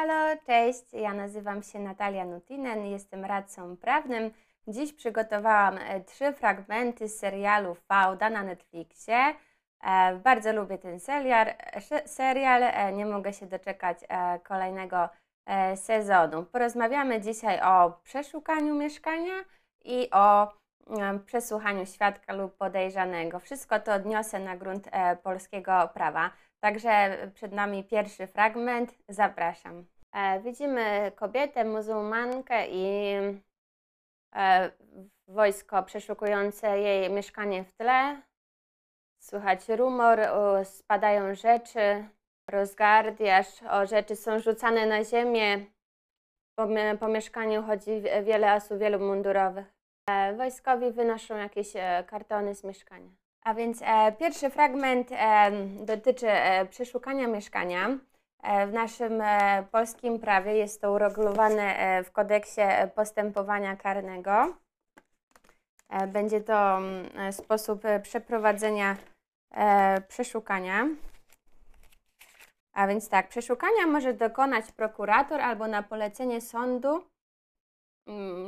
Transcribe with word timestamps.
Halo, 0.00 0.36
cześć. 0.46 0.92
Ja 0.92 1.14
nazywam 1.14 1.62
się 1.62 1.78
Natalia 1.78 2.24
Nutinen, 2.24 2.86
jestem 2.86 3.24
radcą 3.24 3.76
prawnym. 3.76 4.30
Dziś 4.68 4.92
przygotowałam 4.92 5.78
e, 5.78 6.00
trzy 6.00 6.32
fragmenty 6.32 7.08
z 7.08 7.18
serialu 7.18 7.74
Fauda 7.74 8.30
na 8.30 8.42
Netflixie. 8.42 9.34
E, 9.82 10.16
bardzo 10.16 10.52
lubię 10.52 10.78
ten 10.78 11.00
serial, 11.00 11.46
e, 11.48 12.08
serial. 12.08 12.94
Nie 12.94 13.06
mogę 13.06 13.32
się 13.32 13.46
doczekać 13.46 13.98
kolejnego 14.44 15.08
sezonu. 15.76 16.44
Porozmawiamy 16.44 17.20
dzisiaj 17.20 17.60
o 17.60 17.92
przeszukaniu 18.02 18.74
mieszkania 18.74 19.44
i 19.84 20.10
o 20.10 20.52
przesłuchaniu 21.26 21.86
świadka 21.86 22.32
lub 22.32 22.56
podejrzanego. 22.56 23.38
Wszystko 23.38 23.80
to 23.80 23.94
odniosę 23.94 24.38
na 24.38 24.56
grunt 24.56 24.88
polskiego 25.22 25.90
prawa. 25.94 26.30
Także 26.60 27.18
przed 27.34 27.52
nami 27.52 27.84
pierwszy 27.84 28.26
fragment. 28.26 28.94
Zapraszam. 29.08 29.86
E, 30.12 30.40
widzimy 30.40 31.12
kobietę, 31.16 31.64
muzułmankę 31.64 32.68
i 32.68 33.14
e, 34.34 34.70
wojsko 35.28 35.82
przeszukujące 35.82 36.78
jej 36.78 37.10
mieszkanie 37.10 37.64
w 37.64 37.72
tle. 37.72 38.22
Słychać 39.22 39.68
rumor, 39.68 40.18
spadają 40.64 41.34
rzeczy, 41.34 42.08
rozgardiaż, 42.50 43.62
o 43.62 43.86
rzeczy 43.86 44.16
są 44.16 44.40
rzucane 44.40 44.86
na 44.86 45.04
ziemię. 45.04 45.66
Po, 46.58 46.66
po 47.00 47.08
mieszkaniu 47.08 47.62
chodzi 47.62 48.02
wiele 48.24 48.54
osób, 48.54 48.78
wielu 48.78 48.98
mundurowych. 48.98 49.79
E, 50.10 50.34
wojskowi 50.34 50.92
wynoszą 50.92 51.36
jakieś 51.36 51.76
e, 51.76 52.04
kartony 52.06 52.54
z 52.54 52.64
mieszkania. 52.64 53.10
A 53.44 53.54
więc 53.54 53.82
e, 53.82 54.12
pierwszy 54.12 54.50
fragment 54.50 55.10
dotyczy 55.80 56.26
przeszukania 56.70 57.26
mieszkania. 57.26 57.98
W 58.66 58.72
naszym 58.72 59.22
polskim 59.70 60.18
prawie 60.18 60.56
jest 60.56 60.80
to 60.80 60.92
uregulowane 60.92 61.74
w 62.04 62.12
kodeksie 62.12 62.60
postępowania 62.94 63.76
karnego. 63.76 64.54
Będzie 66.08 66.40
to 66.40 66.78
mm, 66.78 67.32
sposób 67.32 67.82
przeprowadzenia 68.02 68.96
przeszukania. 70.08 70.88
A 72.72 72.86
więc 72.86 73.08
tak, 73.08 73.28
przeszukania 73.28 73.86
może 73.86 74.14
dokonać 74.14 74.72
prokurator 74.72 75.40
albo 75.40 75.68
na 75.68 75.82
polecenie 75.82 76.40
sądu 76.40 77.04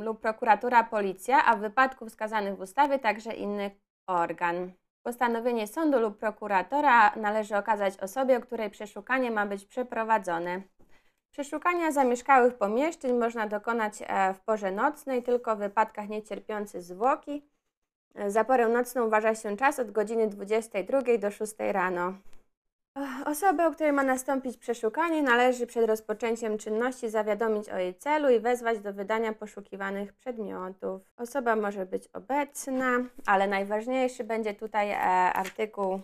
lub 0.00 0.20
prokuratura 0.20 0.84
policja, 0.84 1.44
a 1.44 1.56
w 1.56 1.60
wypadku 1.60 2.06
wskazanych 2.06 2.56
w 2.56 2.60
ustawie 2.60 2.98
także 2.98 3.32
inny 3.32 3.70
organ. 4.06 4.72
Postanowienie 5.02 5.66
sądu 5.66 6.00
lub 6.00 6.18
prokuratora 6.18 7.16
należy 7.16 7.56
okazać 7.56 7.96
osobie, 7.96 8.36
o 8.36 8.40
której 8.40 8.70
przeszukanie 8.70 9.30
ma 9.30 9.46
być 9.46 9.64
przeprowadzone. 9.64 10.62
Przeszukania 11.30 11.92
zamieszkałych 11.92 12.54
pomieszczeń 12.54 13.12
można 13.12 13.46
dokonać 13.46 13.94
e, 14.06 14.34
w 14.34 14.40
porze 14.40 14.70
nocnej, 14.70 15.22
tylko 15.22 15.56
w 15.56 15.58
wypadkach 15.58 16.08
niecierpiących 16.08 16.82
zwłoki. 16.82 17.46
Za 18.26 18.44
porę 18.44 18.68
nocną 18.68 19.06
uważa 19.06 19.34
się 19.34 19.56
czas 19.56 19.78
od 19.78 19.90
godziny 19.90 20.28
22 20.28 21.18
do 21.18 21.30
6 21.30 21.54
rano. 21.58 22.14
Osobę, 23.24 23.66
o 23.66 23.70
której 23.70 23.92
ma 23.92 24.02
nastąpić 24.02 24.56
przeszukanie, 24.56 25.22
należy 25.22 25.66
przed 25.66 25.86
rozpoczęciem 25.86 26.58
czynności 26.58 27.10
zawiadomić 27.10 27.68
o 27.68 27.78
jej 27.78 27.94
celu 27.94 28.30
i 28.30 28.40
wezwać 28.40 28.78
do 28.80 28.92
wydania 28.92 29.32
poszukiwanych 29.32 30.12
przedmiotów. 30.12 31.02
Osoba 31.16 31.56
może 31.56 31.86
być 31.86 32.08
obecna, 32.08 32.98
ale 33.26 33.46
najważniejszy 33.46 34.24
będzie 34.24 34.54
tutaj 34.54 34.90
e, 34.90 34.98
artykuł 35.32 36.00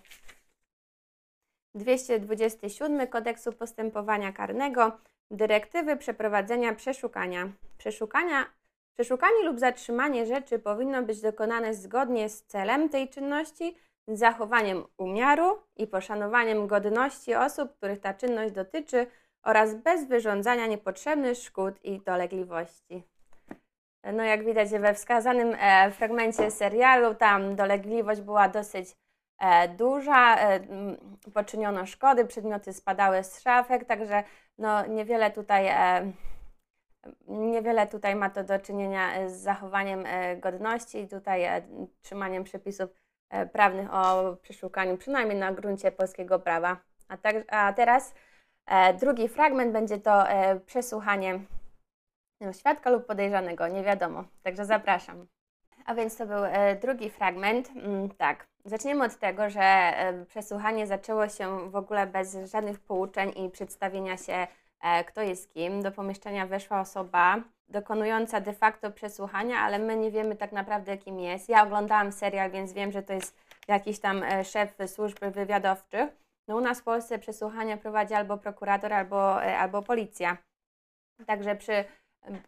227 1.74 3.06
Kodeksu 3.06 3.52
Postępowania 3.52 4.32
Karnego 4.32 4.98
dyrektywy 5.30 5.96
przeprowadzenia 5.96 6.74
przeszukania. 6.74 7.52
Przeszukania 7.78 8.46
Przeszukanie 8.98 9.44
lub 9.44 9.58
zatrzymanie 9.58 10.26
rzeczy 10.26 10.58
powinno 10.58 11.02
być 11.02 11.20
dokonane 11.20 11.74
zgodnie 11.74 12.28
z 12.28 12.42
celem 12.42 12.88
tej 12.88 13.08
czynności 13.08 13.76
z 14.08 14.18
zachowaniem 14.18 14.84
umiaru 14.96 15.58
i 15.76 15.86
poszanowaniem 15.86 16.66
godności 16.66 17.34
osób, 17.34 17.76
których 17.76 18.00
ta 18.00 18.14
czynność 18.14 18.54
dotyczy 18.54 19.06
oraz 19.42 19.74
bez 19.74 20.08
wyrządzania 20.08 20.66
niepotrzebnych 20.66 21.38
szkód 21.38 21.84
i 21.84 22.00
dolegliwości. 22.00 23.02
No 24.12 24.22
jak 24.22 24.44
widać 24.44 24.68
we 24.68 24.94
wskazanym 24.94 25.56
e, 25.60 25.90
fragmencie 25.90 26.50
serialu, 26.50 27.14
tam 27.14 27.56
dolegliwość 27.56 28.20
była 28.20 28.48
dosyć 28.48 28.96
e, 29.38 29.68
duża, 29.68 30.38
e, 30.38 30.60
poczyniono 31.34 31.86
szkody, 31.86 32.24
przedmioty 32.24 32.72
spadały 32.72 33.24
z 33.24 33.40
szafek, 33.40 33.84
także 33.84 34.22
no 34.58 34.86
niewiele 34.86 35.30
tutaj, 35.30 35.70
niewiele 37.26 37.86
tutaj 37.86 38.16
ma 38.16 38.30
to 38.30 38.44
do 38.44 38.58
czynienia 38.58 39.28
z 39.28 39.32
zachowaniem 39.32 40.04
godności 40.40 40.98
i 40.98 41.08
tutaj 41.08 41.62
trzymaniem 42.02 42.44
przepisów 42.44 42.90
prawnych 43.52 43.94
o 43.94 44.36
przeszukaniu, 44.42 44.96
przynajmniej 44.96 45.38
na 45.38 45.52
gruncie 45.52 45.92
polskiego 45.92 46.38
prawa. 46.38 46.76
A, 47.08 47.16
tak, 47.16 47.36
a 47.48 47.72
teraz 47.72 48.14
e, 48.66 48.94
drugi 48.94 49.28
fragment 49.28 49.72
będzie 49.72 49.98
to 49.98 50.28
e, 50.28 50.60
przesłuchanie 50.60 51.40
no, 52.40 52.52
świadka 52.52 52.90
lub 52.90 53.06
podejrzanego, 53.06 53.68
nie 53.68 53.82
wiadomo. 53.82 54.24
Także 54.42 54.64
zapraszam. 54.64 55.26
A 55.84 55.94
więc 55.94 56.16
to 56.16 56.26
był 56.26 56.44
e, 56.44 56.76
drugi 56.76 57.10
fragment. 57.10 57.70
Mm, 57.76 58.08
tak, 58.08 58.46
zaczniemy 58.64 59.04
od 59.04 59.18
tego, 59.18 59.50
że 59.50 59.62
e, 59.62 60.24
przesłuchanie 60.24 60.86
zaczęło 60.86 61.28
się 61.28 61.70
w 61.70 61.76
ogóle 61.76 62.06
bez 62.06 62.36
żadnych 62.52 62.80
pouczeń 62.80 63.32
i 63.36 63.50
przedstawienia 63.50 64.16
się, 64.16 64.46
e, 64.80 65.04
kto 65.04 65.22
jest 65.22 65.54
kim. 65.54 65.82
Do 65.82 65.92
pomieszczenia 65.92 66.46
weszła 66.46 66.80
osoba, 66.80 67.42
dokonująca 67.68 68.40
de 68.40 68.52
facto 68.52 68.90
przesłuchania, 68.90 69.58
ale 69.58 69.78
my 69.78 69.96
nie 69.96 70.10
wiemy 70.10 70.36
tak 70.36 70.52
naprawdę, 70.52 70.98
kim 70.98 71.20
jest. 71.20 71.48
Ja 71.48 71.62
oglądałam 71.62 72.12
serial, 72.12 72.50
więc 72.50 72.72
wiem, 72.72 72.92
że 72.92 73.02
to 73.02 73.12
jest 73.12 73.36
jakiś 73.68 74.00
tam 74.00 74.22
e, 74.22 74.44
szef 74.44 74.76
służb 74.86 75.18
wywiadowczych. 75.20 76.10
No 76.48 76.56
u 76.56 76.60
nas 76.60 76.80
w 76.80 76.84
Polsce 76.84 77.18
przesłuchania 77.18 77.76
prowadzi 77.76 78.14
albo 78.14 78.38
prokurator, 78.38 78.92
albo, 78.92 79.44
e, 79.44 79.58
albo 79.58 79.82
policja. 79.82 80.36
Także 81.26 81.56
przy 81.56 81.84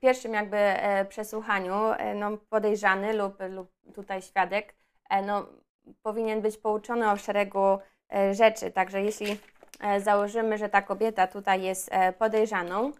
pierwszym 0.00 0.34
jakby 0.34 0.56
e, 0.56 1.04
przesłuchaniu 1.04 1.74
no, 2.14 2.36
podejrzany 2.36 3.12
lub, 3.12 3.38
lub 3.50 3.70
tutaj 3.94 4.22
świadek 4.22 4.74
no, 5.26 5.46
powinien 6.02 6.40
być 6.40 6.56
pouczony 6.56 7.10
o 7.10 7.16
szeregu 7.16 7.78
rzeczy. 8.32 8.70
Także 8.70 9.02
jeśli 9.02 9.38
założymy, 9.98 10.58
że 10.58 10.68
ta 10.68 10.82
kobieta 10.82 11.26
tutaj 11.26 11.62
jest 11.62 11.90
podejrzaną, 12.18 12.92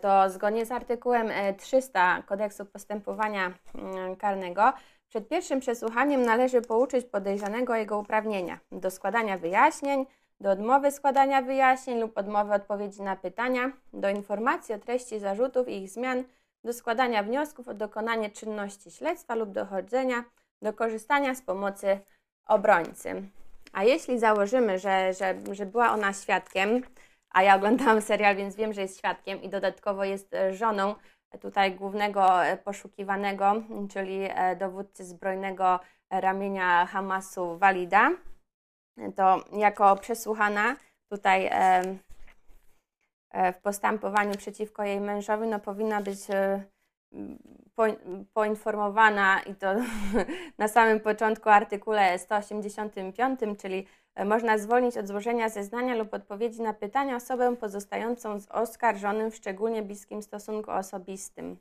to 0.00 0.30
zgodnie 0.30 0.66
z 0.66 0.72
artykułem 0.72 1.28
300 1.58 2.18
e, 2.18 2.22
Kodeksu 2.22 2.66
Postępowania 2.66 3.52
mm, 3.74 4.16
Karnego 4.16 4.72
przed 5.08 5.28
pierwszym 5.28 5.60
przesłuchaniem 5.60 6.22
należy 6.22 6.62
pouczyć 6.62 7.06
podejrzanego 7.06 7.72
o 7.72 7.76
jego 7.76 7.98
uprawnienia 7.98 8.58
do 8.72 8.90
składania 8.90 9.38
wyjaśnień, 9.38 10.06
do 10.40 10.50
odmowy 10.50 10.90
składania 10.90 11.42
wyjaśnień 11.42 12.00
lub 12.00 12.18
odmowy 12.18 12.54
odpowiedzi 12.54 13.02
na 13.02 13.16
pytania, 13.16 13.72
do 13.92 14.08
informacji 14.08 14.74
o 14.74 14.78
treści 14.78 15.18
zarzutów 15.18 15.68
i 15.68 15.82
ich 15.82 15.90
zmian, 15.90 16.24
do 16.64 16.72
składania 16.72 17.22
wniosków 17.22 17.68
o 17.68 17.74
dokonanie 17.74 18.30
czynności 18.30 18.90
śledztwa 18.90 19.34
lub 19.34 19.50
dochodzenia, 19.50 20.24
do 20.62 20.72
korzystania 20.72 21.34
z 21.34 21.42
pomocy 21.42 21.98
obrońcy. 22.46 23.22
A 23.72 23.84
jeśli 23.84 24.18
założymy, 24.18 24.78
że, 24.78 25.12
że, 25.12 25.34
że 25.52 25.66
była 25.66 25.92
ona 25.92 26.12
świadkiem, 26.12 26.82
a 27.34 27.42
ja 27.42 27.56
oglądałam 27.56 28.02
serial, 28.02 28.36
więc 28.36 28.56
wiem, 28.56 28.72
że 28.72 28.80
jest 28.80 28.98
świadkiem 28.98 29.42
i 29.42 29.48
dodatkowo 29.48 30.04
jest 30.04 30.34
e, 30.34 30.54
żoną 30.54 30.94
tutaj 31.40 31.74
głównego 31.74 32.44
e, 32.44 32.56
poszukiwanego, 32.56 33.54
czyli 33.90 34.20
e, 34.22 34.56
dowódcy 34.56 35.04
zbrojnego 35.04 35.80
ramienia 36.10 36.86
Hamasu 36.86 37.58
Walida. 37.58 38.10
To 39.16 39.44
jako 39.52 39.96
przesłuchana 39.96 40.76
tutaj 41.10 41.50
w 43.54 43.60
postępowaniu 43.62 44.36
przeciwko 44.36 44.84
jej 44.84 45.00
mężowi, 45.00 45.48
no 45.48 45.60
powinna 45.60 46.00
być 46.00 46.18
poinformowana 48.34 49.40
i 49.40 49.54
to 49.54 49.74
na 50.58 50.68
samym 50.68 51.00
początku 51.00 51.48
artykule 51.48 52.18
185, 52.18 53.40
czyli 53.58 53.86
E, 53.86 54.03
można 54.24 54.58
zwolnić 54.58 54.96
od 54.96 55.08
złożenia 55.08 55.48
zeznania 55.48 55.94
lub 55.94 56.14
odpowiedzi 56.14 56.62
na 56.62 56.74
pytania 56.74 57.16
osobę 57.16 57.56
pozostającą 57.56 58.40
z 58.40 58.46
oskarżonym 58.50 59.30
w 59.30 59.36
szczególnie 59.36 59.82
bliskim 59.82 60.22
stosunku 60.22 60.70
osobistym, 60.70 61.56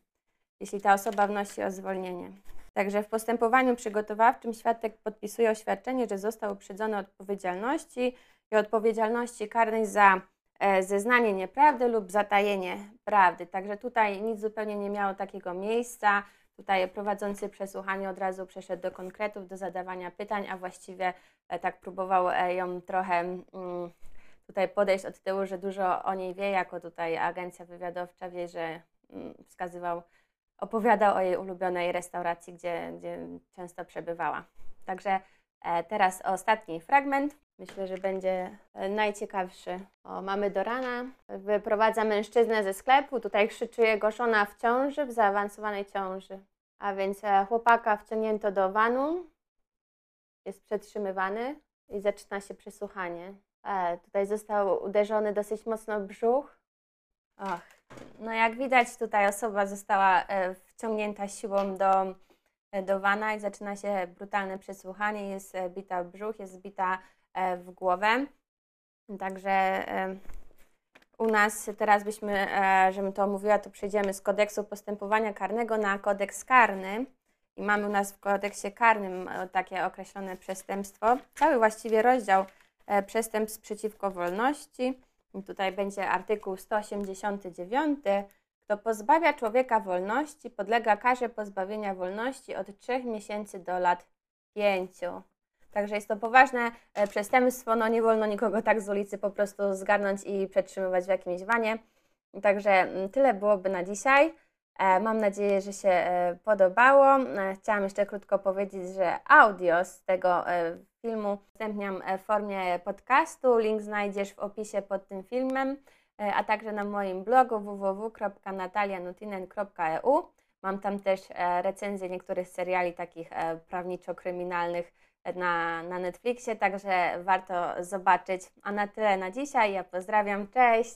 jeśli 0.59 0.81
ta 0.81 0.93
osoba 0.93 1.27
wnosi 1.27 1.63
o 1.63 1.71
zwolnienie. 1.71 2.31
Także 2.73 3.03
w 3.03 3.07
postępowaniu 3.07 3.75
przygotowawczym 3.75 4.53
świadek 4.53 4.97
podpisuje 4.97 5.51
oświadczenie, 5.51 6.07
że 6.09 6.17
został 6.17 6.53
uprzedzony 6.53 6.97
odpowiedzialności 6.97 8.15
i 8.51 8.55
odpowiedzialności 8.55 9.49
karnej 9.49 9.85
za 9.85 10.21
e, 10.59 10.83
zeznanie 10.83 11.33
nieprawdy 11.33 11.87
lub 11.87 12.11
zatajenie 12.11 12.77
prawdy. 13.03 13.45
Także 13.45 13.77
tutaj 13.77 14.21
nic 14.21 14.39
zupełnie 14.39 14.75
nie 14.75 14.89
miało 14.89 15.13
takiego 15.13 15.53
miejsca. 15.53 16.23
Tutaj 16.57 16.89
prowadzący 16.89 17.49
przesłuchanie 17.49 18.09
od 18.09 18.17
razu 18.17 18.45
przeszedł 18.45 18.83
do 18.83 18.91
konkretów, 18.91 19.47
do 19.47 19.57
zadawania 19.57 20.11
pytań, 20.11 20.47
a 20.49 20.57
właściwie 20.57 21.13
e, 21.47 21.59
tak 21.59 21.79
próbował 21.79 22.29
e, 22.29 22.53
ją 22.55 22.81
trochę 22.81 23.19
mm, 23.19 23.43
tutaj 24.47 24.69
podejść 24.69 25.05
od 25.05 25.19
tyłu, 25.19 25.45
że 25.45 25.57
dużo 25.57 26.03
o 26.03 26.13
niej 26.13 26.33
wie, 26.35 26.49
jako 26.49 26.79
tutaj 26.79 27.17
agencja 27.17 27.65
wywiadowcza 27.65 28.29
wie, 28.29 28.47
że 28.47 28.81
mm, 29.09 29.33
wskazywał, 29.47 30.01
opowiadał 30.57 31.15
o 31.15 31.21
jej 31.21 31.37
ulubionej 31.37 31.91
restauracji, 31.91 32.53
gdzie, 32.53 32.91
gdzie 32.97 33.27
często 33.55 33.85
przebywała. 33.85 34.43
Także 34.85 35.19
teraz 35.89 36.21
ostatni 36.21 36.81
fragment. 36.81 37.35
Myślę, 37.59 37.87
że 37.87 37.97
będzie 37.97 38.57
e, 38.73 38.89
najciekawszy. 38.89 39.79
O, 40.03 40.21
mamy 40.21 40.51
do 40.51 40.63
rana. 40.63 41.05
Wyprowadza 41.27 42.03
mężczyznę 42.03 42.63
ze 42.63 42.73
sklepu. 42.73 43.19
Tutaj 43.19 43.49
krzyczy 43.49 43.81
jego 43.81 44.11
żona 44.11 44.45
w 44.45 44.61
ciąży, 44.61 45.05
w 45.05 45.11
zaawansowanej 45.11 45.85
ciąży. 45.85 46.39
A 46.79 46.93
więc 46.93 47.23
e, 47.23 47.45
chłopaka 47.49 47.97
wciągnięto 47.97 48.51
do 48.51 48.71
wanu. 48.71 49.25
Jest 50.45 50.63
przetrzymywany 50.63 51.55
i 51.89 52.01
zaczyna 52.01 52.41
się 52.41 52.53
przesłuchanie. 52.53 53.33
E, 53.63 53.97
tutaj 53.97 54.25
został 54.25 54.83
uderzony 54.83 55.33
dosyć 55.33 55.65
mocno 55.65 55.99
w 55.99 56.03
brzuch. 56.03 56.57
Och. 57.37 57.61
No 58.19 58.33
jak 58.33 58.55
widać 58.55 58.97
tutaj 58.97 59.27
osoba 59.27 59.65
została 59.65 60.23
e, 60.23 60.53
wciągnięta 60.53 61.27
siłą 61.27 61.75
do, 61.77 62.01
e, 62.01 62.15
do 62.81 62.99
wana 62.99 63.33
i 63.33 63.39
zaczyna 63.39 63.75
się 63.75 64.07
brutalne 64.17 64.57
przesłuchanie. 64.57 65.29
Jest 65.29 65.55
e, 65.55 65.69
bita 65.69 66.03
w 66.03 66.07
brzuch, 66.07 66.39
jest 66.39 66.61
bita 66.61 66.99
e, 67.33 67.57
w 67.57 67.71
głowę. 67.71 68.25
Także 69.19 69.51
e, 69.51 70.15
u 71.17 71.27
nas 71.27 71.69
teraz 71.77 72.03
byśmy, 72.03 72.47
żebym 72.91 73.13
to 73.13 73.23
omówiła, 73.23 73.59
to 73.59 73.69
przejdziemy 73.69 74.13
z 74.13 74.21
kodeksu 74.21 74.63
postępowania 74.63 75.33
karnego 75.33 75.77
na 75.77 75.99
kodeks 75.99 76.45
karny. 76.45 77.05
I 77.57 77.61
mamy 77.61 77.87
u 77.87 77.89
nas 77.89 78.13
w 78.13 78.19
kodeksie 78.19 78.71
karnym 78.71 79.29
takie 79.51 79.85
określone 79.85 80.37
przestępstwo. 80.37 81.17
Cały 81.35 81.57
właściwie 81.57 82.01
rozdział 82.01 82.45
przestępstw 83.05 83.61
przeciwko 83.61 84.11
wolności. 84.11 85.01
I 85.33 85.43
tutaj 85.43 85.71
będzie 85.71 86.09
artykuł 86.09 86.57
189. 86.57 87.99
Kto 88.73 88.83
pozbawia 88.83 89.33
człowieka 89.33 89.79
wolności, 89.79 90.49
podlega 90.49 90.97
karze 90.97 91.29
pozbawienia 91.29 91.95
wolności 91.95 92.55
od 92.55 92.79
3 92.79 93.03
miesięcy 93.03 93.59
do 93.59 93.79
lat 93.79 94.07
5. 94.53 94.99
Także 95.71 95.95
jest 95.95 96.07
to 96.07 96.15
poważne 96.15 96.71
e, 96.93 97.07
przestępstwo, 97.07 97.75
no 97.75 97.87
nie 97.87 98.01
wolno 98.01 98.25
nikogo 98.25 98.61
tak 98.61 98.81
z 98.81 98.89
ulicy 98.89 99.17
po 99.17 99.29
prostu 99.29 99.73
zgarnąć 99.73 100.23
i 100.23 100.47
przetrzymywać 100.47 101.05
w 101.05 101.07
jakimś 101.07 101.43
wanie. 101.43 101.77
Także 102.41 102.71
mm, 102.71 103.09
tyle 103.09 103.33
byłoby 103.33 103.69
na 103.69 103.83
dzisiaj. 103.83 104.33
E, 104.79 104.99
Mam 104.99 105.17
nadzieję, 105.17 105.61
że 105.61 105.73
się 105.73 105.89
e, 105.89 106.37
podobało. 106.43 107.25
Chciałam 107.55 107.83
jeszcze 107.83 108.05
krótko 108.05 108.39
powiedzieć, 108.39 108.87
że 108.87 109.19
audio 109.25 109.85
z 109.85 110.03
tego 110.03 110.43
filmu 111.01 111.33
udostępniam 111.33 112.01
w 112.17 112.21
formie 112.21 112.79
podcastu. 112.79 113.57
Link 113.57 113.81
znajdziesz 113.81 114.33
w 114.33 114.39
opisie 114.39 114.81
pod 114.81 115.07
tym 115.07 115.23
filmem, 115.23 115.77
a 116.17 116.43
także 116.43 116.71
na 116.71 116.83
moim 116.83 117.23
blogu 117.23 117.59
www.natalianutinen.eu. 117.59 120.29
Mam 120.61 120.79
tam 120.79 120.99
też 120.99 121.21
e, 121.29 121.61
recenzje 121.61 122.09
niektórych 122.09 122.47
seriali 122.47 122.93
takich 122.93 123.31
e, 123.31 123.57
prawniczo-kryminalnych 123.57 124.93
na, 125.35 125.83
na 125.83 125.99
Netflixie, 125.99 126.55
także 126.55 127.23
warto 127.23 127.83
zobaczyć. 127.83 128.41
A 128.63 128.71
na 128.71 128.87
tyle 128.87 129.17
na 129.17 129.31
dzisiaj. 129.31 129.73
Ja 129.73 129.83
pozdrawiam, 129.83 130.47
cześć! 130.47 130.95